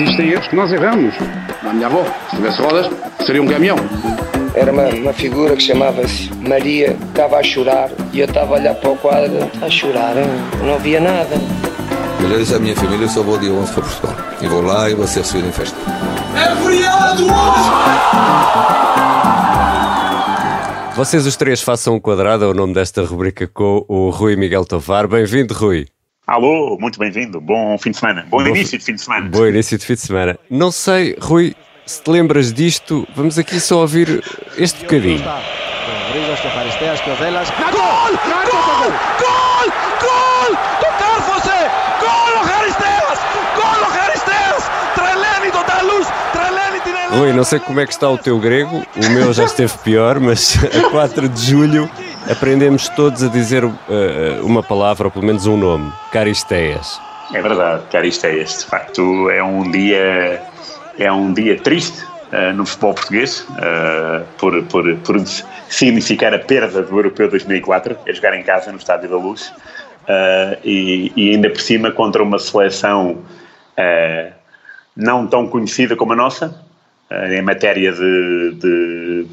existem 0.00 0.30
erros 0.30 0.48
que 0.48 0.56
nós 0.56 0.72
erramos. 0.72 1.14
A 1.62 1.72
minha 1.72 1.86
avó, 1.86 2.04
se 2.30 2.36
tivesse 2.36 2.62
rodas, 2.62 2.90
seria 3.24 3.42
um 3.42 3.46
caminhão. 3.46 3.76
Era 4.54 4.72
uma, 4.72 4.88
uma 4.88 5.12
figura 5.12 5.54
que 5.54 5.62
chamava-se 5.62 6.32
Maria, 6.34 6.96
estava 7.08 7.36
a 7.36 7.42
chorar 7.42 7.90
e 8.12 8.20
eu 8.20 8.26
estava 8.26 8.54
a 8.56 8.58
olhar 8.58 8.74
para 8.74 8.90
o 8.90 8.96
quadro, 8.96 9.50
a 9.62 9.70
chorar, 9.70 10.14
não 10.64 10.78
via 10.78 11.00
nada. 11.00 11.36
Eu 12.20 12.38
disse 12.38 12.54
à 12.54 12.58
minha 12.58 12.74
família: 12.74 13.04
eu 13.04 13.08
só 13.08 13.22
vou 13.22 13.38
dia 13.38 13.52
11 13.52 13.72
para 13.72 13.82
Portugal. 13.82 14.16
E 14.42 14.46
vou 14.46 14.62
lá 14.62 14.90
e 14.90 14.94
vou 14.94 15.06
ser 15.06 15.20
recebido 15.20 15.48
em 15.48 15.52
festa. 15.52 15.76
É 16.34 16.56
feriado 16.62 17.24
hoje! 17.24 17.70
Vocês 20.96 21.26
os 21.26 21.36
três 21.36 21.62
façam 21.62 21.94
um 21.94 22.00
quadrado, 22.00 22.44
é 22.44 22.48
o 22.48 22.54
nome 22.54 22.74
desta 22.74 23.02
rubrica 23.02 23.46
com 23.46 23.84
o 23.88 24.10
Rui 24.10 24.36
Miguel 24.36 24.66
Tovar. 24.66 25.08
Bem-vindo, 25.08 25.54
Rui. 25.54 25.86
Alô, 26.26 26.76
muito 26.78 26.98
bem-vindo. 26.98 27.40
Bom 27.40 27.76
fim 27.78 27.90
de 27.90 27.96
semana. 27.98 28.24
Bom, 28.28 28.42
Bom 28.42 28.48
início 28.48 28.78
de 28.78 28.84
fim 28.84 28.94
de 28.94 29.00
semana. 29.00 29.28
Bom 29.28 29.46
início 29.46 29.76
de 29.76 29.84
fim 29.84 29.94
de 29.94 30.00
semana. 30.00 30.38
Não 30.48 30.70
sei, 30.70 31.16
Rui, 31.20 31.56
se 31.84 32.02
te 32.02 32.10
lembras 32.10 32.52
disto, 32.52 33.06
vamos 33.16 33.38
aqui 33.38 33.58
só 33.58 33.80
ouvir 33.80 34.22
este 34.56 34.80
bocadinho. 34.82 35.18
Que. 35.18 35.24
Gol! 37.72 37.72
Gol! 37.72 38.92
Gol! 39.18 39.72
Gol! 40.00 40.56
Tocar 40.80 41.20
José! 41.26 41.70
Gol! 42.00 42.44
Gol! 43.56 43.80
Treleni 44.94 45.50
total 45.50 45.84
luz! 45.86 46.06
Treleni! 46.32 46.80
Rui, 47.18 47.32
não 47.32 47.42
sei 47.44 47.58
como 47.58 47.80
é 47.80 47.86
que 47.86 47.92
está 47.92 48.08
o 48.08 48.16
teu 48.16 48.38
grego, 48.38 48.84
o 48.96 49.10
meu 49.10 49.32
já 49.32 49.44
esteve 49.44 49.76
pior, 49.78 50.20
mas 50.20 50.56
a 50.86 50.90
4 50.90 51.28
de 51.28 51.44
julho 51.44 51.90
aprendemos 52.30 52.88
todos 52.90 53.22
a 53.22 53.28
dizer 53.28 53.64
uh, 53.64 53.72
uma 54.42 54.62
palavra, 54.62 55.08
ou 55.08 55.10
pelo 55.10 55.26
menos 55.26 55.46
um 55.46 55.56
nome, 55.56 55.92
Caristeias. 56.12 57.00
É 57.34 57.42
verdade, 57.42 57.82
Caristeias. 57.90 58.60
De 58.60 58.66
facto, 58.66 59.28
é 59.30 59.42
um 59.42 59.70
dia, 59.70 60.42
é 60.98 61.10
um 61.10 61.32
dia 61.32 61.58
triste 61.58 62.04
uh, 62.04 62.52
no 62.54 62.64
futebol 62.64 62.94
português, 62.94 63.40
uh, 63.40 64.24
por, 64.38 64.62
por, 64.64 64.96
por 64.98 65.20
significar 65.68 66.32
a 66.32 66.38
perda 66.38 66.82
do 66.82 66.96
Europeu 66.96 67.28
2004, 67.28 67.98
é 68.06 68.12
jogar 68.12 68.38
em 68.38 68.42
casa 68.42 68.70
no 68.70 68.78
Estádio 68.78 69.10
da 69.10 69.16
Luz, 69.16 69.52
e, 70.64 71.12
e, 71.14 71.30
ainda 71.30 71.48
por 71.48 71.60
cima 71.60 71.92
contra 71.92 72.20
uma 72.20 72.36
seleção 72.36 73.18
não 74.96 75.24
tão 75.28 75.46
conhecida 75.46 75.94
como 75.94 76.14
a 76.14 76.16
nossa, 76.16 76.64
em 77.30 77.40
matéria 77.42 77.92
de, 77.92 78.54
de, 78.56 79.26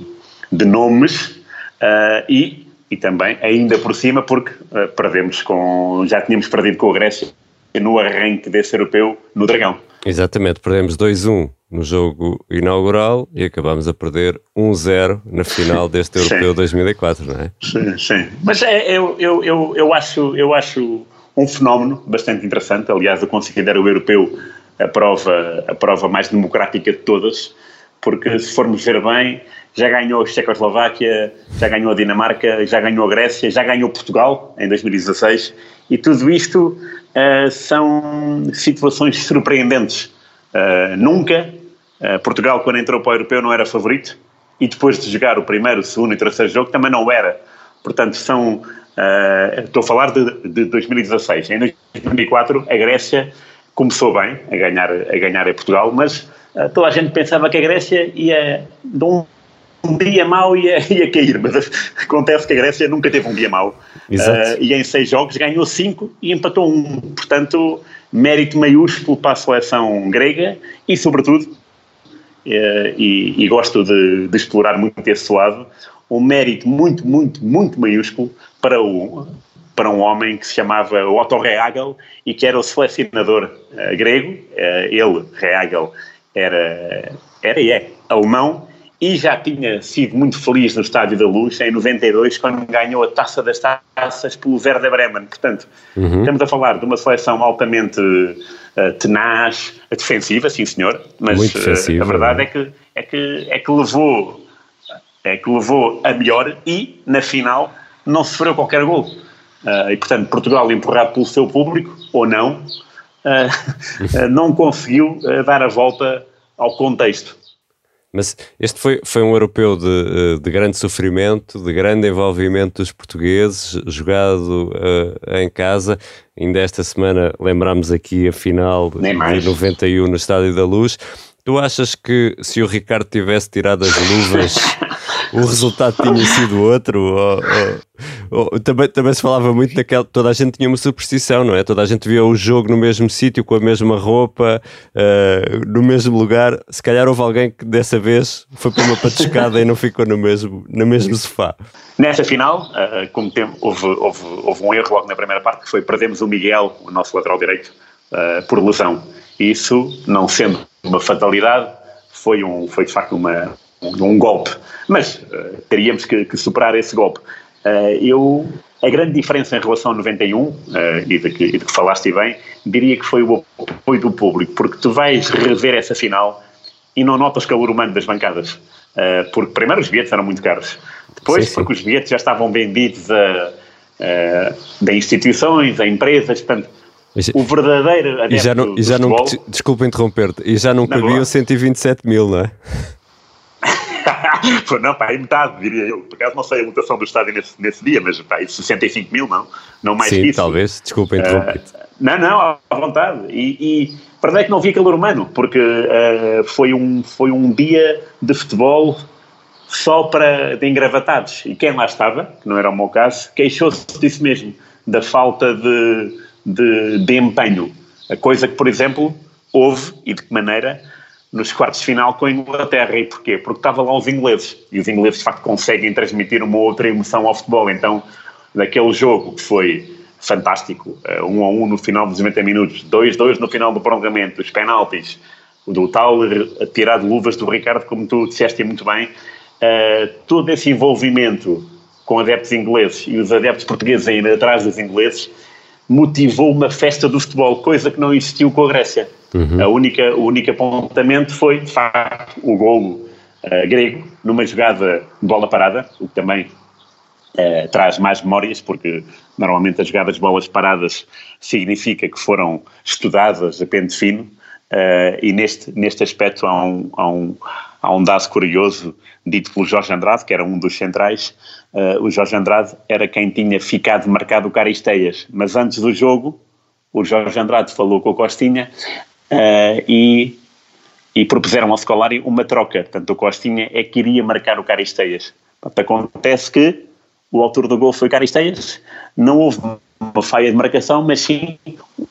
de 0.52 0.66
nomes, 0.66 1.42
e 2.30 2.67
e 2.90 2.98
também, 2.98 3.38
ainda 3.42 3.78
por 3.78 3.94
cima, 3.94 4.22
porque 4.22 4.52
uh, 4.52 4.88
perdemos 4.96 5.42
com. 5.42 6.06
já 6.08 6.22
tínhamos 6.22 6.48
perdido 6.48 6.78
com 6.78 6.90
a 6.92 6.94
Grécia 6.94 7.30
no 7.80 8.00
arranque 8.00 8.50
desse 8.50 8.76
europeu 8.76 9.18
no 9.36 9.46
Dragão. 9.46 9.78
Exatamente, 10.06 10.60
perdemos 10.60 10.96
2-1 10.96 11.50
no 11.70 11.84
jogo 11.84 12.44
inaugural 12.50 13.28
e 13.36 13.44
acabamos 13.44 13.88
a 13.88 13.94
perder 13.94 14.40
1-0 14.58 15.22
na 15.26 15.44
final 15.44 15.88
deste 15.90 16.18
europeu 16.18 16.54
2004, 16.54 17.26
não 17.26 17.42
é? 17.42 17.52
Sim, 17.62 17.98
sim. 17.98 18.28
Mas 18.44 18.62
é, 18.64 18.90
eu, 18.90 19.16
eu, 19.20 19.44
eu, 19.44 19.74
eu, 19.76 19.94
acho, 19.94 20.36
eu 20.36 20.54
acho 20.54 21.06
um 21.36 21.48
fenómeno 21.48 22.02
bastante 22.08 22.46
interessante. 22.46 22.92
Aliás, 22.92 23.22
eu 23.22 23.28
considero 23.28 23.84
o 23.84 23.88
europeu 23.88 24.40
a 24.80 24.88
prova, 24.88 25.66
a 25.68 25.76
prova 25.76 26.08
mais 26.08 26.30
democrática 26.30 26.92
de 26.92 27.00
todas, 27.00 27.54
porque 28.02 28.40
se 28.40 28.54
formos 28.54 28.86
ver 28.86 29.02
bem 29.04 29.42
já 29.78 29.90
ganhou 29.90 30.24
a 30.24 30.26
Checoslováquia, 30.26 31.32
já 31.60 31.70
ganhou 31.70 31.92
a 31.92 31.96
Dinamarca, 31.96 32.66
já 32.66 32.82
ganhou 32.82 33.06
a 33.06 33.10
Grécia, 33.10 33.52
já 33.52 33.64
ganhou 33.64 33.90
Portugal 33.92 34.56
em 34.58 34.68
2016 34.68 35.54
e 35.92 35.98
tudo 36.00 36.32
isto 36.32 36.76
uh, 37.16 37.52
são 37.52 38.44
situações 38.54 39.24
surpreendentes. 39.24 40.06
Uh, 40.52 40.98
nunca 40.98 41.54
uh, 42.02 42.20
Portugal, 42.24 42.62
quando 42.62 42.80
entrou 42.80 43.02
para 43.02 43.12
o 43.12 43.14
Europeu, 43.14 43.40
não 43.40 43.54
era 43.54 43.68
favorito 43.68 44.18
e 44.60 44.68
depois 44.68 44.98
de 44.98 45.12
jogar 45.12 45.38
o 45.38 45.44
primeiro, 45.44 45.82
o 45.82 45.84
segundo 45.84 46.12
e 46.16 46.18
terceiro 46.18 46.52
jogo 46.52 46.72
também 46.72 46.90
não 46.90 47.12
era. 47.12 47.40
Portanto, 47.84 48.18
são. 48.18 48.64
estou 49.64 49.84
a 49.84 49.86
falar 49.86 50.12
de, 50.12 50.50
de 50.50 50.66
2016. 50.66 51.52
Em 51.52 51.60
2004, 51.94 52.66
a 52.68 52.76
Grécia 52.76 53.32
começou 53.76 54.12
bem 54.12 54.40
a 54.52 54.56
ganhar, 54.56 54.92
a 54.92 55.20
ganhar 55.20 55.48
a 55.48 55.54
Portugal, 55.54 55.92
mas 55.94 56.28
toda 56.74 56.88
a 56.88 56.90
gente 56.90 57.12
pensava 57.12 57.48
que 57.48 57.58
a 57.58 57.62
Grécia 57.62 58.12
ia 58.16 58.68
de 58.84 59.04
um 59.04 59.24
um 59.84 59.98
dia 59.98 60.26
mau 60.26 60.56
ia, 60.56 60.80
ia 60.94 61.10
cair, 61.12 61.40
mas 61.40 61.72
acontece 62.02 62.48
que 62.48 62.54
a 62.54 62.56
Grécia 62.56 62.88
nunca 62.88 63.10
teve 63.10 63.28
um 63.28 63.34
dia 63.34 63.50
mau. 63.50 63.78
Uh, 64.10 64.62
e 64.62 64.74
em 64.74 64.84
seis 64.84 65.10
jogos 65.10 65.36
ganhou 65.38 65.66
cinco 65.66 66.12
e 66.22 66.32
empatou 66.32 66.72
um. 66.72 67.02
Portanto, 67.02 67.82
mérito 68.12 68.58
maiúsculo 68.58 69.18
para 69.18 69.32
a 69.32 69.36
seleção 69.36 70.10
grega 70.10 70.58
e, 70.88 70.96
sobretudo, 70.96 71.44
uh, 71.44 72.94
e, 72.98 73.36
e, 73.38 73.48
gosto 73.48 73.84
de, 73.84 74.28
de, 74.28 74.38
explorar 74.38 74.78
muito 74.78 75.06
esse 75.08 75.32
lado, 75.32 75.68
um 76.10 76.22
mérito 76.22 76.68
muito, 76.68 77.06
muito, 77.06 77.44
muito 77.44 77.80
maiúsculo 77.80 78.32
para 78.62 78.82
o, 78.82 79.28
para 79.76 79.90
um 79.90 80.00
homem 80.00 80.38
que 80.38 80.48
se 80.48 80.54
chamava 80.54 81.06
Otto 81.06 81.38
Rehagel 81.38 81.98
e 82.26 82.34
que 82.34 82.48
era 82.48 82.58
o 82.58 82.64
selecionador 82.64 83.52
uh, 83.74 83.98
grego. 83.98 84.38
Ele, 84.90 85.26
Rehagel, 85.34 85.94
era, 86.34 87.12
era 87.44 87.60
e 87.60 87.72
é 87.72 87.90
alemão 88.10 88.67
e 89.00 89.16
já 89.16 89.38
tinha 89.38 89.82
sido 89.82 90.18
muito 90.18 90.42
feliz 90.42 90.76
no 90.76 90.82
Estádio 90.82 91.18
da 91.18 91.26
Luz 91.26 91.60
em 91.62 91.72
92 91.72 92.38
quando 92.40 92.66
ganhou 92.66 93.04
a 93.04 93.08
Taça 93.08 93.44
das 93.44 93.60
Taças 93.60 94.36
pelo 94.36 94.56
Werder 94.56 94.90
Bremen. 94.90 95.26
Portanto, 95.26 95.68
uhum. 95.96 96.20
estamos 96.22 96.42
a 96.42 96.48
falar 96.48 96.80
de 96.80 96.86
uma 96.86 96.98
seleção 96.98 97.44
altamente 97.44 98.02
uh, 98.02 98.94
tenaz, 99.00 99.80
defensiva, 99.92 100.50
sim 100.50 100.66
senhor, 100.66 101.00
mas 101.20 101.40
uh, 101.40 102.02
a 102.02 102.06
verdade 102.06 102.42
é? 102.42 102.44
é 102.44 102.46
que, 102.48 102.72
é, 102.96 103.04
que, 103.04 103.48
é, 103.52 103.60
que 103.60 103.72
levou, 103.72 104.48
é 105.24 105.38
que 105.38 105.50
levou 105.50 106.02
a 106.04 106.14
melhor 106.14 106.58
e, 106.66 107.00
na 107.06 107.22
final, 107.22 107.72
não 108.04 108.24
sofreu 108.24 108.56
qualquer 108.56 108.84
gol. 108.84 109.04
Uh, 109.64 109.92
e, 109.92 109.98
portanto, 109.98 110.28
Portugal, 110.28 110.72
empurrado 110.72 111.14
pelo 111.14 111.26
seu 111.26 111.48
público, 111.48 111.96
ou 112.12 112.26
não, 112.26 112.64
não 114.32 114.56
conseguiu 114.56 115.20
dar 115.46 115.62
a 115.62 115.68
volta 115.68 116.26
ao 116.58 116.78
contexto. 116.78 117.36
Mas 118.14 118.38
este 118.60 118.80
foi, 118.80 119.02
foi 119.04 119.22
um 119.22 119.34
europeu 119.34 119.76
de, 119.76 119.86
eh, 119.86 120.40
de 120.42 120.50
grande 120.50 120.78
sofrimento, 120.78 121.60
de 121.60 121.74
grande 121.74 122.08
envolvimento 122.08 122.82
dos 122.82 122.92
portugueses, 122.92 123.82
jogado 123.86 124.72
uh, 124.72 125.38
em 125.38 125.50
casa. 125.50 126.00
Ainda 126.40 126.60
esta 126.60 126.84
semana 126.84 127.34
lembramos 127.40 127.92
aqui 127.92 128.28
a 128.28 128.32
final 128.32 128.90
de 128.90 129.14
91 129.14 130.08
no 130.08 130.16
Estádio 130.16 130.56
da 130.56 130.66
Luz. 130.66 130.98
Tu 131.44 131.58
achas 131.58 131.96
que 131.96 132.36
se 132.42 132.62
o 132.62 132.66
Ricardo 132.66 133.08
tivesse 133.10 133.50
tirado 133.50 133.84
as 133.86 133.96
luvas 134.10 134.56
o 135.34 135.40
resultado 135.40 135.96
tinha 136.02 136.26
sido 136.26 136.62
outro. 136.62 137.00
Ou, 137.00 137.42
ou, 138.32 138.50
ou, 138.54 138.60
também, 138.60 138.88
também 138.88 139.14
se 139.14 139.22
falava 139.22 139.54
muito 139.54 139.76
naquela. 139.76 140.04
Toda 140.04 140.30
a 140.30 140.34
gente 140.34 140.58
tinha 140.58 140.70
uma 140.70 140.78
superstição, 140.78 141.44
não 141.44 141.56
é? 141.56 141.64
Toda 141.64 141.82
a 141.82 141.86
gente 141.86 142.08
via 142.08 142.24
o 142.24 142.36
jogo 142.36 142.70
no 142.70 142.78
mesmo 142.78 143.10
sítio, 143.10 143.44
com 143.44 143.56
a 143.56 143.60
mesma 143.60 143.98
roupa, 143.98 144.62
uh, 144.96 145.68
no 145.68 145.84
mesmo 145.84 146.18
lugar. 146.18 146.60
Se 146.70 146.82
calhar 146.82 147.08
houve 147.08 147.22
alguém 147.22 147.52
que 147.52 147.66
dessa 147.66 148.00
vez 148.00 148.46
foi 148.56 148.72
para 148.72 148.84
uma 148.84 148.96
patuscada 148.96 149.60
e 149.60 149.66
não 149.66 149.76
ficou 149.76 150.06
no 150.06 150.18
mesmo, 150.18 150.66
no 150.70 150.86
mesmo 150.86 151.16
sofá. 151.16 151.56
Nessa 151.98 152.24
final, 152.24 152.72
uh, 152.72 153.10
como 153.12 153.32
tem, 153.32 153.50
houve, 153.60 153.86
houve, 153.86 154.24
houve 154.44 154.64
um 154.64 154.74
erro 154.74 154.88
logo 154.92 155.08
na 155.08 155.16
primeira 155.16 155.42
parte, 155.42 155.64
que 155.64 155.70
foi 155.70 155.82
perdemos 155.82 156.22
o 156.22 156.28
Miguel, 156.28 156.78
o 156.86 156.92
nosso 156.92 157.16
lateral 157.16 157.40
direito, 157.40 157.72
uh, 158.12 158.46
por 158.48 158.64
lesão. 158.64 159.04
Isso, 159.40 160.04
não 160.08 160.28
sendo 160.28 160.60
uma 160.84 161.00
fatalidade, 161.00 161.72
foi, 162.10 162.44
um, 162.44 162.68
foi 162.68 162.86
de 162.86 162.92
facto 162.94 163.16
uma, 163.16 163.54
um 163.82 164.18
golpe. 164.18 164.52
Mas 164.88 165.16
uh, 165.16 165.62
teríamos 165.70 166.06
que, 166.06 166.26
que, 166.26 166.38
superar 166.38 166.76
esse 166.76 166.96
golpe. 166.96 167.20
Uh, 167.66 167.98
eu, 168.02 168.48
a 168.82 168.90
grande 168.90 169.14
diferença 169.14 169.58
em 169.58 169.60
relação 169.60 169.92
a 169.92 169.96
91, 169.96 170.42
uh, 170.42 170.56
e, 171.08 171.20
de 171.20 171.30
que, 171.32 171.44
e 171.46 171.52
de 171.52 171.66
que 171.66 171.72
falaste 171.72 172.12
bem, 172.12 172.38
diria 172.66 172.98
que 172.98 173.06
foi 173.06 173.24
o 173.24 173.44
apoio 173.60 174.02
do 174.02 174.12
público, 174.12 174.54
porque 174.54 174.78
tu 174.78 174.92
vais 174.92 175.30
rever 175.30 175.76
essa 175.76 175.94
final 175.94 176.44
e 176.96 177.04
não 177.04 177.18
notas 177.18 177.46
calor 177.46 177.70
humano 177.70 177.94
das 177.94 178.06
bancadas. 178.06 178.54
Uh, 178.96 179.30
porque 179.32 179.52
primeiro 179.54 179.82
os 179.82 179.90
bilhetes 179.90 180.12
eram 180.12 180.24
muito 180.24 180.42
caros. 180.42 180.78
Depois, 181.16 181.46
sim, 181.46 181.50
sim. 181.50 181.56
porque 181.56 181.74
os 181.74 181.82
bilhetes 181.82 182.10
já 182.10 182.16
estavam 182.16 182.52
vendidos 182.52 183.12
a, 183.12 183.54
a, 184.00 184.90
a 184.90 184.94
instituições, 184.94 185.80
a 185.80 185.88
empresas, 185.88 186.42
portanto, 186.42 186.70
o 187.34 187.44
verdadeiro 187.44 188.32
e 188.32 188.38
já 188.38 188.54
não, 188.54 188.78
e 188.78 188.84
já 188.84 189.00
não 189.00 189.16
Desculpa 189.48 189.88
interromper-te, 189.88 190.44
e 190.46 190.56
já 190.58 190.74
não 190.74 190.86
cabiam 190.86 191.26
127 191.26 192.08
mil, 192.08 192.30
não 192.30 192.42
é? 192.42 192.52
não, 194.82 194.94
pá, 194.94 195.08
aí 195.08 195.18
metade, 195.18 195.62
diria 195.62 195.84
eu. 195.84 196.02
Por 196.02 196.16
acaso 196.16 196.36
não 196.36 196.44
sei 196.44 196.62
a 196.62 196.66
mutação 196.66 196.98
do 196.98 197.04
estádio 197.04 197.34
nesse, 197.34 197.54
nesse 197.60 197.84
dia, 197.84 198.02
mas 198.02 198.20
pá, 198.22 198.38
65 198.46 199.14
mil 199.14 199.28
não, 199.28 199.48
não 199.84 199.96
mais 199.96 200.10
Sim, 200.10 200.22
que 200.22 200.28
isso. 200.30 200.38
talvez, 200.38 200.82
desculpa 200.82 201.18
interromper 201.18 201.58
uh, 201.58 201.88
Não, 202.00 202.18
não, 202.18 202.40
à 202.40 202.76
vontade. 202.76 203.32
E, 203.32 203.58
e 203.60 203.98
a 204.18 204.22
verdade 204.22 204.42
é 204.42 204.44
que 204.46 204.52
não 204.52 204.58
havia 204.58 204.74
calor 204.74 204.96
humano, 204.96 205.30
porque 205.34 205.60
uh, 205.60 206.44
foi, 206.46 206.74
um, 206.74 207.04
foi 207.04 207.32
um 207.32 207.52
dia 207.52 208.04
de 208.22 208.34
futebol 208.34 208.98
só 209.68 210.04
para 210.04 210.56
de 210.56 210.68
engravatados. 210.68 211.44
E 211.46 211.56
quem 211.56 211.74
lá 211.74 211.86
estava, 211.86 212.26
que 212.42 212.48
não 212.48 212.58
era 212.58 212.70
o 212.70 212.76
meu 212.76 212.88
caso, 212.88 213.32
queixou-se 213.36 213.86
disso 214.00 214.24
mesmo, 214.24 214.54
da 214.86 215.02
falta 215.02 215.54
de, 215.54 216.20
de, 216.46 217.06
de 217.06 217.18
empenho. 217.18 217.72
A 218.10 218.16
coisa 218.16 218.48
que, 218.48 218.56
por 218.56 218.68
exemplo, 218.68 219.16
houve 219.52 219.94
e 220.06 220.14
de 220.14 220.24
que 220.24 220.34
maneira 220.34 220.82
nos 221.32 221.52
quartos 221.52 221.80
de 221.82 221.86
final 221.86 222.14
com 222.14 222.26
a 222.26 222.32
Inglaterra. 222.32 222.98
E 222.98 223.06
porquê? 223.06 223.38
Porque 223.38 223.60
estavam 223.60 223.86
lá 223.86 223.98
os 223.98 224.08
ingleses. 224.08 224.58
E 224.72 224.80
os 224.80 224.88
ingleses, 224.88 225.20
de 225.20 225.26
facto, 225.26 225.42
conseguem 225.42 225.94
transmitir 225.94 226.44
uma 226.44 226.58
outra 226.58 226.88
emoção 226.88 227.28
ao 227.28 227.36
futebol. 227.36 227.70
Então, 227.70 228.02
naquele 228.54 228.92
jogo 228.94 229.34
que 229.34 229.42
foi 229.42 229.98
fantástico, 230.20 230.98
uh, 231.08 231.26
um 231.26 231.44
a 231.44 231.50
um 231.50 231.68
no 231.68 231.78
final 231.78 232.08
dos 232.08 232.20
90 232.20 232.44
minutos, 232.44 232.86
2-2 232.90 233.40
no 233.40 233.48
final 233.48 233.74
do 233.74 233.80
prolongamento, 233.80 234.42
os 234.42 234.50
penaltis, 234.50 235.20
do 235.68 235.88
tal 235.88 236.20
tirar 236.74 237.00
de 237.00 237.06
luvas 237.06 237.36
do 237.36 237.46
Ricardo, 237.46 237.86
como 237.86 238.08
tu 238.08 238.28
disseste 238.28 238.64
muito 238.64 238.86
bem, 238.86 239.06
uh, 239.06 240.14
todo 240.26 240.50
esse 240.50 240.70
envolvimento 240.70 241.70
com 242.06 242.20
adeptos 242.20 242.54
ingleses 242.54 243.06
e 243.06 243.18
os 243.18 243.34
adeptos 243.34 243.66
portugueses 243.66 244.08
ainda 244.08 244.34
atrás 244.34 244.64
dos 244.64 244.80
ingleses, 244.80 245.30
motivou 245.90 246.52
uma 246.52 246.70
festa 246.70 247.08
do 247.08 247.20
futebol, 247.20 247.62
coisa 247.62 247.92
que 247.92 248.00
não 248.00 248.14
existiu 248.14 248.50
com 248.50 248.66
a 248.66 248.70
Grécia. 248.70 249.10
Uhum. 249.34 249.62
A 249.62 249.68
única, 249.68 250.16
o 250.16 250.26
único 250.26 250.52
apontamento 250.52 251.34
foi, 251.34 251.60
de 251.60 251.72
facto, 251.72 252.40
o 252.44 252.58
golo 252.58 253.10
uh, 253.44 253.68
grego 253.68 254.08
numa 254.24 254.46
jogada 254.46 255.04
de 255.22 255.28
bola 255.28 255.48
parada, 255.48 255.90
o 256.00 256.08
que 256.08 256.16
também 256.16 256.44
uh, 256.46 257.68
traz 257.72 258.00
mais 258.00 258.22
memórias, 258.22 258.62
porque 258.62 259.04
normalmente 259.38 259.82
as 259.82 259.88
jogadas 259.88 260.16
de 260.16 260.22
bolas 260.22 260.48
paradas 260.48 261.06
significa 261.40 262.08
que 262.08 262.20
foram 262.20 262.62
estudadas 262.86 263.62
a 263.62 263.66
pente 263.66 263.98
fino, 263.98 264.24
uh, 264.24 265.18
e 265.22 265.34
neste, 265.34 265.78
neste 265.78 266.04
aspecto 266.04 266.46
há 266.46 266.64
um, 266.64 266.90
há, 266.96 267.10
um, 267.10 267.36
há 267.82 267.96
um 267.96 268.04
dado 268.04 268.30
curioso 268.30 268.96
dito 269.26 269.52
pelo 269.54 269.66
Jorge 269.66 269.92
Andrade, 269.92 270.24
que 270.24 270.34
era 270.34 270.44
um 270.44 270.58
dos 270.58 270.78
centrais, 270.78 271.36
o 272.00 272.10
Jorge 272.10 272.34
Andrade 272.34 272.76
era 272.88 273.10
quem 273.10 273.30
tinha 273.30 273.60
ficado 273.60 274.10
marcado 274.10 274.48
o 274.48 274.52
Caristeias, 274.52 275.28
mas 275.30 275.54
antes 275.58 275.80
do 275.80 275.94
jogo 275.94 276.40
o 276.94 277.04
Jorge 277.04 277.38
Andrade 277.38 277.74
falou 277.74 278.02
com 278.02 278.12
o 278.12 278.16
Costinha 278.16 278.72
uh, 279.32 279.84
e, 279.88 280.38
e 281.16 281.26
propuseram 281.26 281.72
ao 281.72 281.78
Scolari 281.78 282.20
uma 282.20 282.46
troca, 282.46 282.84
portanto 282.84 283.10
o 283.10 283.16
Costinha 283.16 283.70
é 283.74 283.84
que 283.84 284.00
iria 284.00 284.24
marcar 284.24 284.60
o 284.60 284.64
Caristeias. 284.64 285.34
Portanto, 285.60 285.80
acontece 285.80 286.52
que 286.52 286.86
o 287.32 287.42
autor 287.42 287.68
do 287.68 287.78
gol 287.78 287.92
foi 287.92 288.10
Caristeias, 288.10 288.82
não 289.16 289.40
houve 289.40 289.60
uma 290.00 290.22
falha 290.22 290.50
de 290.50 290.56
marcação, 290.56 291.04
mas 291.04 291.22
sim 291.22 291.58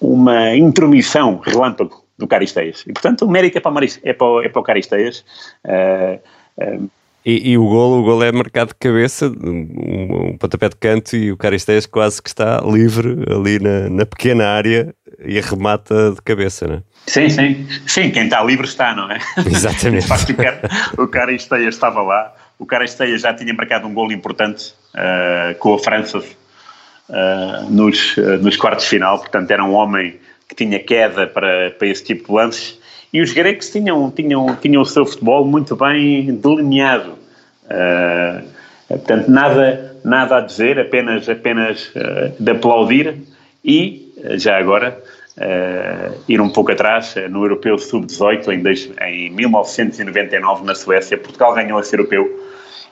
uma 0.01 0.55
intromissão 0.55 1.39
relâmpago 1.39 2.05
do 2.19 2.27
Caristeias. 2.27 2.83
E, 2.87 2.93
portanto, 2.93 3.25
o 3.25 3.31
mérito 3.31 3.59
é 3.59 3.61
para, 3.61 3.73
o, 3.73 3.85
é 3.85 4.13
para, 4.13 4.45
é 4.45 4.49
para 4.49 4.61
o 4.61 4.65
Caristeias. 4.65 5.25
Uh, 5.65 6.19
uh, 6.59 6.91
e, 7.25 7.51
e, 7.51 7.59
o 7.59 7.65
golo, 7.65 8.01
o 8.01 8.03
golo 8.05 8.23
é 8.23 8.31
marcado 8.31 8.69
de 8.69 8.77
cabeça, 8.77 9.27
um, 9.27 10.31
um 10.31 10.39
pontapé 10.39 10.69
de 10.69 10.77
canto 10.77 11.17
e 11.17 11.33
o 11.33 11.37
Caristeias 11.37 11.85
quase 11.85 12.23
que 12.23 12.29
está 12.29 12.61
livre 12.65 13.17
ali 13.29 13.59
na, 13.59 13.91
na 13.91 14.07
pequena 14.07 14.47
área 14.47 14.95
e 15.25 15.39
arremata 15.39 16.13
de 16.13 16.23
cabeça, 16.23 16.67
não 16.67 16.75
é? 16.77 16.83
Sim, 17.07 17.29
sim. 17.29 17.67
Sim, 17.87 18.11
quem 18.11 18.25
está 18.25 18.43
livre 18.43 18.67
está, 18.67 18.95
não 18.95 19.11
é? 19.11 19.19
Exatamente. 19.47 20.03
de 20.03 20.09
facto, 20.09 20.35
o 20.99 21.07
Caristeias 21.09 21.75
estava 21.75 22.03
lá. 22.03 22.35
O 22.59 22.67
Caristeias 22.67 23.21
já 23.23 23.33
tinha 23.35 23.53
marcado 23.55 23.87
um 23.87 23.95
golo 23.95 24.13
importante 24.13 24.75
uh, 24.95 25.55
com 25.59 25.75
a 25.75 25.79
França 25.79 26.19
uh, 26.19 27.71
nos, 27.71 28.17
uh, 28.17 28.39
nos 28.43 28.57
quartos 28.57 28.85
de 28.85 28.91
final, 28.91 29.19
portanto 29.19 29.51
era 29.51 29.63
um 29.63 29.75
homem 29.75 30.19
que 30.49 30.55
tinha 30.55 30.79
queda 30.79 31.27
para, 31.27 31.71
para 31.73 31.89
esse 31.89 32.05
tipo 32.05 32.29
de 32.29 32.33
lances 32.33 32.79
e 33.13 33.21
os 33.21 33.33
gregos 33.33 33.71
tinham, 33.71 34.11
tinham, 34.11 34.57
tinham 34.57 34.83
o 34.83 34.87
seu 34.87 35.05
futebol 35.05 35.45
muito 35.45 35.77
bem 35.77 36.35
delineado. 36.37 37.17
Portanto, 38.89 39.29
nada, 39.29 39.97
nada 40.05 40.37
a 40.37 40.41
dizer, 40.41 40.79
apenas, 40.79 41.29
apenas 41.29 41.91
de 42.39 42.51
aplaudir 42.51 43.17
e, 43.67 44.13
já 44.39 44.57
agora, 44.57 45.03
uh, 45.37 46.21
ir 46.29 46.41
um 46.41 46.49
pouco 46.49 46.71
atrás, 46.71 47.15
no 47.29 47.43
Europeu 47.43 47.77
Sub-18, 47.77 48.49
em, 48.49 49.27
em 49.27 49.31
1999, 49.31 50.65
na 50.65 50.75
Suécia, 50.75 51.19
Portugal 51.19 51.53
ganhou 51.53 51.81
esse 51.81 51.95
Europeu 51.95 52.47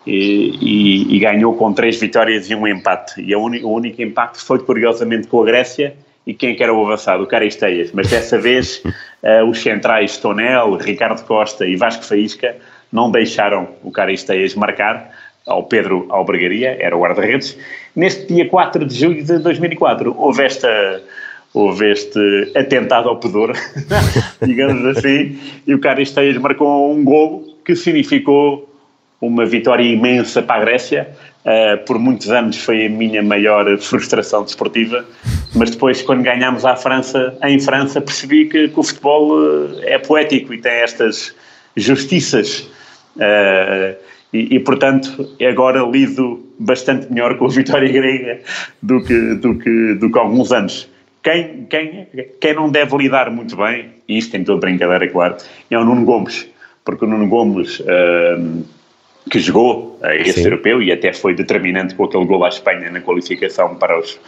e, 0.06 0.58
e, 0.60 1.16
e, 1.16 1.18
ganhou 1.18 1.54
com 1.54 1.72
três 1.72 1.98
vitórias 1.98 2.50
e 2.50 2.54
um 2.54 2.66
empate. 2.66 3.20
E 3.22 3.34
o 3.34 3.40
único 3.40 4.02
empate 4.02 4.40
foi, 4.40 4.58
curiosamente, 4.58 5.28
com 5.28 5.40
a 5.42 5.44
Grécia, 5.44 5.94
e 6.26 6.34
quem 6.34 6.50
é 6.50 6.54
que 6.54 6.62
era 6.62 6.72
o 6.72 6.84
avançado? 6.84 7.22
O 7.22 7.26
Caristeias. 7.26 7.92
Mas 7.92 8.10
dessa 8.10 8.38
vez 8.38 8.82
uh, 9.22 9.44
os 9.48 9.62
centrais 9.62 10.18
Tonel, 10.18 10.76
Ricardo 10.76 11.24
Costa 11.24 11.66
e 11.66 11.76
Vasco 11.76 12.04
Faísca 12.04 12.56
não 12.92 13.10
deixaram 13.10 13.68
o 13.82 13.90
Caristeias 13.90 14.54
marcar 14.54 15.10
ao 15.46 15.64
Pedro 15.64 16.06
Albergaria, 16.10 16.76
era 16.80 16.96
o 16.96 17.00
guarda-redes. 17.00 17.56
Neste 17.94 18.26
dia 18.26 18.48
4 18.48 18.84
de 18.84 18.94
julho 18.94 19.24
de 19.24 19.38
2004 19.38 20.14
houve 20.18 20.44
esta 20.44 21.02
houve 21.52 21.92
este 21.92 22.52
atentado 22.56 23.08
ao 23.08 23.16
pudor, 23.16 23.52
digamos 24.42 24.96
assim, 24.96 25.38
e 25.64 25.72
o 25.72 25.78
Caristeias 25.78 26.36
marcou 26.36 26.92
um 26.92 27.04
golo 27.04 27.44
que 27.64 27.76
significou 27.76 28.68
uma 29.20 29.46
vitória 29.46 29.84
imensa 29.84 30.42
para 30.42 30.62
a 30.62 30.64
Grécia, 30.64 31.08
Uh, 31.44 31.76
por 31.84 31.98
muitos 31.98 32.30
anos 32.30 32.56
foi 32.56 32.86
a 32.86 32.88
minha 32.88 33.22
maior 33.22 33.76
frustração 33.76 34.44
desportiva, 34.44 35.04
mas 35.54 35.72
depois, 35.72 36.00
quando 36.00 36.22
ganhámos 36.22 36.64
à 36.64 36.74
França, 36.74 37.36
em 37.42 37.60
França, 37.60 38.00
percebi 38.00 38.46
que, 38.46 38.68
que 38.68 38.80
o 38.80 38.82
futebol 38.82 39.32
uh, 39.32 39.78
é 39.82 39.98
poético 39.98 40.54
e 40.54 40.58
tem 40.58 40.72
estas 40.72 41.34
justiças. 41.76 42.60
Uh, 43.16 43.94
e, 44.34 44.56
e, 44.56 44.60
portanto, 44.60 45.36
agora 45.40 45.80
lido 45.80 46.44
bastante 46.58 47.10
melhor 47.10 47.38
com 47.38 47.46
a 47.46 47.48
vitória 47.48 47.90
grega 47.90 48.40
do 48.82 49.00
que, 49.02 49.34
do 49.36 49.56
que, 49.56 49.94
do 49.94 50.10
que 50.10 50.18
há 50.18 50.22
alguns 50.22 50.50
anos. 50.50 50.90
Quem, 51.22 51.66
quem, 51.70 52.08
quem 52.40 52.54
não 52.54 52.68
deve 52.68 52.96
lidar 52.96 53.30
muito 53.30 53.56
bem, 53.56 53.90
e 54.08 54.18
isto 54.18 54.32
tem 54.32 54.42
toda 54.42 54.60
brincadeira, 54.60 55.08
claro, 55.08 55.36
é 55.70 55.78
o 55.78 55.84
Nuno 55.84 56.04
Gomes, 56.04 56.46
porque 56.84 57.04
o 57.04 57.08
Nuno 57.08 57.28
Gomes 57.28 57.80
que 59.30 59.38
jogou 59.38 59.98
a 60.02 60.14
esse 60.14 60.34
Sim. 60.34 60.44
europeu 60.44 60.82
e 60.82 60.92
até 60.92 61.12
foi 61.12 61.34
determinante 61.34 61.94
com 61.94 62.04
aquele 62.04 62.24
gol 62.26 62.44
à 62.44 62.48
Espanha 62.48 62.90
na 62.90 63.00
qualificação 63.00 63.74
para, 63.76 63.98
os, 63.98 64.18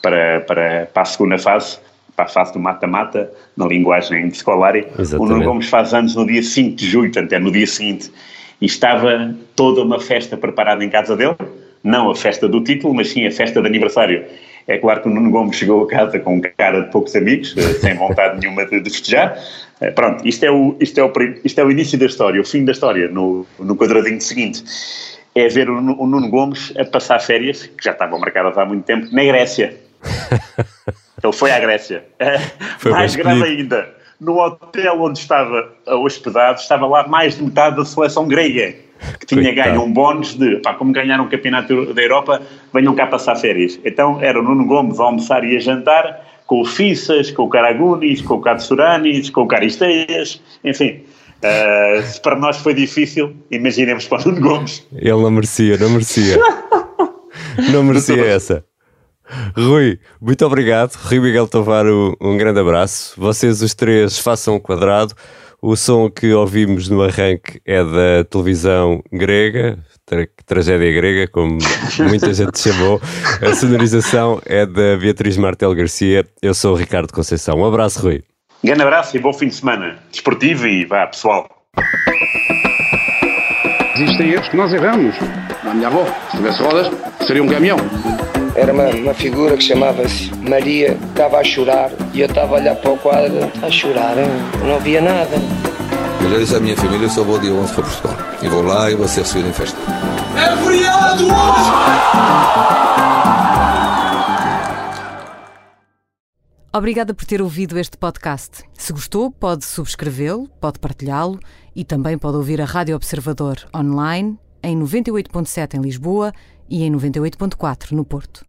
para, 0.00 0.40
para, 0.42 0.86
para 0.92 1.02
a 1.02 1.04
segunda 1.04 1.38
fase, 1.38 1.78
para 2.14 2.26
a 2.26 2.28
fase 2.28 2.52
do 2.52 2.60
mata-mata, 2.60 3.32
na 3.56 3.66
linguagem 3.66 4.28
de 4.28 4.36
Scolari. 4.36 4.86
O 5.18 5.26
Nuno 5.26 5.44
Gomes 5.44 5.68
faz 5.68 5.92
anos 5.92 6.14
no 6.14 6.26
dia 6.26 6.42
5 6.42 6.76
de 6.76 6.86
julho, 6.86 7.10
portanto 7.10 7.32
é 7.32 7.38
no 7.38 7.50
dia 7.50 7.66
seguinte, 7.66 8.12
e 8.60 8.66
estava 8.66 9.34
toda 9.56 9.82
uma 9.82 10.00
festa 10.00 10.36
preparada 10.36 10.84
em 10.84 10.90
casa 10.90 11.16
dele, 11.16 11.36
não 11.82 12.10
a 12.10 12.14
festa 12.14 12.48
do 12.48 12.62
título, 12.62 12.94
mas 12.94 13.10
sim 13.10 13.26
a 13.26 13.30
festa 13.30 13.60
de 13.60 13.66
aniversário. 13.66 14.24
É 14.66 14.78
claro 14.78 15.02
que 15.02 15.08
o 15.08 15.10
Nuno 15.10 15.30
Gomes 15.30 15.56
chegou 15.56 15.84
a 15.84 15.86
casa 15.86 16.18
com 16.18 16.40
cara 16.40 16.80
de 16.80 16.90
poucos 16.90 17.14
amigos, 17.14 17.54
eh, 17.56 17.74
sem 17.74 17.94
vontade 17.94 18.38
nenhuma 18.40 18.64
de, 18.64 18.80
de 18.80 18.90
festejar, 18.90 19.38
eh, 19.80 19.90
pronto, 19.90 20.26
isto 20.26 20.44
é, 20.44 20.50
o, 20.50 20.74
isto, 20.80 20.98
é 20.98 21.04
o, 21.04 21.12
isto 21.44 21.60
é 21.60 21.64
o 21.64 21.70
início 21.70 21.98
da 21.98 22.06
história, 22.06 22.40
o 22.40 22.44
fim 22.44 22.64
da 22.64 22.72
história. 22.72 23.08
No, 23.08 23.46
no 23.58 23.76
quadradinho 23.76 24.20
seguinte 24.20 24.64
é 25.34 25.48
ver 25.48 25.68
o, 25.68 25.76
o 25.76 26.06
Nuno 26.06 26.30
Gomes 26.30 26.72
a 26.78 26.84
passar 26.84 27.18
férias, 27.18 27.66
que 27.66 27.84
já 27.84 27.92
estavam 27.92 28.18
marcadas 28.18 28.56
há 28.56 28.64
muito 28.64 28.84
tempo, 28.84 29.08
na 29.12 29.24
Grécia. 29.24 29.76
Ele 31.22 31.32
foi 31.32 31.50
à 31.50 31.58
Grécia. 31.58 32.04
Foi 32.78 32.92
mais 32.92 33.16
grave 33.16 33.42
ainda, 33.42 33.88
no 34.20 34.38
hotel 34.38 35.00
onde 35.02 35.18
estava 35.18 35.72
hospedado, 35.86 36.60
estava 36.60 36.86
lá 36.86 37.06
mais 37.06 37.36
de 37.36 37.42
metade 37.42 37.76
da 37.76 37.84
seleção 37.84 38.26
grega, 38.26 38.74
que 39.18 39.26
tinha 39.26 39.42
Coitado. 39.42 39.70
ganho 39.70 39.82
um 39.82 39.92
bónus 39.92 40.34
de, 40.34 40.56
pá, 40.56 40.74
como 40.74 40.92
ganharam 40.92 41.24
o 41.24 41.28
campeonato 41.28 41.92
da 41.92 42.02
Europa, 42.02 42.40
venham 42.72 42.94
cá 42.94 43.06
passar 43.06 43.36
férias. 43.36 43.78
Então 43.84 44.20
era 44.20 44.38
o 44.38 44.42
Nuno 44.42 44.66
Gomes 44.66 45.00
a 45.00 45.04
almoçar 45.04 45.44
e 45.44 45.56
a 45.56 45.60
jantar, 45.60 46.26
com 46.46 46.60
o 46.60 46.64
Fissas, 46.64 47.30
com 47.30 47.44
o 47.44 47.48
Caragunis, 47.48 48.22
com 48.22 48.34
o 48.34 48.40
Katsuranis, 48.40 49.30
com 49.30 49.42
o 49.42 49.46
Caristeias, 49.46 50.40
enfim. 50.62 51.02
Uh, 51.44 52.02
se 52.02 52.20
para 52.22 52.36
nós 52.36 52.56
foi 52.56 52.72
difícil, 52.72 53.34
imaginemos 53.50 54.06
para 54.06 54.22
o 54.22 54.30
Nuno 54.30 54.40
Gomes. 54.40 54.86
Ele 54.92 55.10
não 55.10 55.30
merecia, 55.30 55.76
não 55.76 55.90
merecia. 55.90 56.38
não 57.70 57.82
merecia 57.82 58.24
essa. 58.24 58.64
Rui, 59.56 59.98
muito 60.20 60.44
obrigado. 60.44 60.94
Rui 60.96 61.20
Miguel 61.20 61.48
Tavaro, 61.48 62.16
um 62.20 62.36
grande 62.36 62.60
abraço. 62.60 63.14
Vocês 63.16 63.62
os 63.62 63.74
três 63.74 64.18
façam 64.18 64.56
um 64.56 64.60
quadrado. 64.60 65.14
O 65.62 65.76
som 65.76 66.10
que 66.10 66.32
ouvimos 66.32 66.88
no 66.90 67.02
arranque 67.02 67.60
é 67.64 67.82
da 67.82 68.24
televisão 68.28 69.02
grega, 69.10 69.78
tra 70.04 70.26
tragédia 70.44 70.92
grega, 70.92 71.26
como 71.26 71.56
muita 72.06 72.32
gente 72.34 72.58
chamou. 72.58 73.00
A 73.40 73.54
sonorização 73.54 74.42
é 74.44 74.66
da 74.66 74.96
Beatriz 74.98 75.38
Martel 75.38 75.74
Garcia. 75.74 76.26
Eu 76.42 76.52
sou 76.52 76.74
o 76.74 76.76
Ricardo 76.76 77.12
Conceição. 77.12 77.56
Um 77.56 77.64
abraço, 77.64 78.02
Rui. 78.02 78.22
Grande 78.62 78.82
abraço 78.82 79.16
e 79.16 79.20
bom 79.20 79.32
fim 79.32 79.48
de 79.48 79.54
semana 79.54 79.98
desportivo 80.10 80.66
e 80.66 80.84
vá, 80.84 81.06
pessoal. 81.06 81.48
Existem 83.96 84.32
erros 84.32 84.48
que 84.48 84.56
nós 84.56 84.72
erramos. 84.72 85.14
A 85.62 85.72
minha 85.72 85.88
avó, 85.88 86.04
se 86.30 86.36
tivesse 86.36 86.62
rodas, 86.62 86.90
seria 87.26 87.42
um 87.42 87.48
caminhão. 87.48 87.76
Era 88.56 88.72
uma, 88.72 88.88
uma 88.90 89.14
figura 89.14 89.56
que 89.56 89.64
chamava-se 89.64 90.30
Maria, 90.36 90.96
estava 91.08 91.38
a 91.38 91.44
chorar 91.44 91.90
e 92.12 92.20
eu 92.20 92.26
estava 92.26 92.54
a 92.56 92.60
olhar 92.60 92.76
para 92.76 92.92
o 92.92 92.96
quadro, 92.98 93.50
a 93.60 93.70
chorar, 93.70 94.14
não 94.64 94.78
via 94.78 95.00
nada. 95.00 95.36
Eu 96.22 96.30
já 96.30 96.38
disse 96.38 96.54
à 96.54 96.60
minha 96.60 96.76
família, 96.76 97.06
eu 97.06 97.10
só 97.10 97.24
vou 97.24 97.38
dia 97.38 97.52
11 97.52 97.74
para 97.74 97.82
Portugal. 97.82 98.16
E 98.40 98.48
vou 98.48 98.62
lá 98.62 98.90
e 98.90 98.94
vou 98.94 99.08
ser 99.08 99.22
recebido 99.22 99.48
em 99.48 99.52
festa. 99.52 99.76
É 100.36 100.56
feriado 100.64 101.24
hoje! 101.24 101.94
Obrigada 106.72 107.12
por 107.12 107.24
ter 107.24 107.42
ouvido 107.42 107.78
este 107.78 107.96
podcast. 107.96 108.62
Se 108.72 108.92
gostou, 108.92 109.30
pode 109.30 109.64
subscrevê-lo, 109.64 110.48
pode 110.60 110.78
partilhá-lo 110.78 111.40
e 111.74 111.84
também 111.84 112.16
pode 112.16 112.36
ouvir 112.36 112.60
a 112.60 112.64
Rádio 112.64 112.94
Observador 112.94 113.56
online 113.74 114.38
em 114.62 114.78
98.7 114.78 115.74
em 115.74 115.80
Lisboa 115.80 116.32
e 116.68 116.82
em 116.82 116.92
98.4 116.92 117.92
no 117.92 118.04
Porto. 118.04 118.42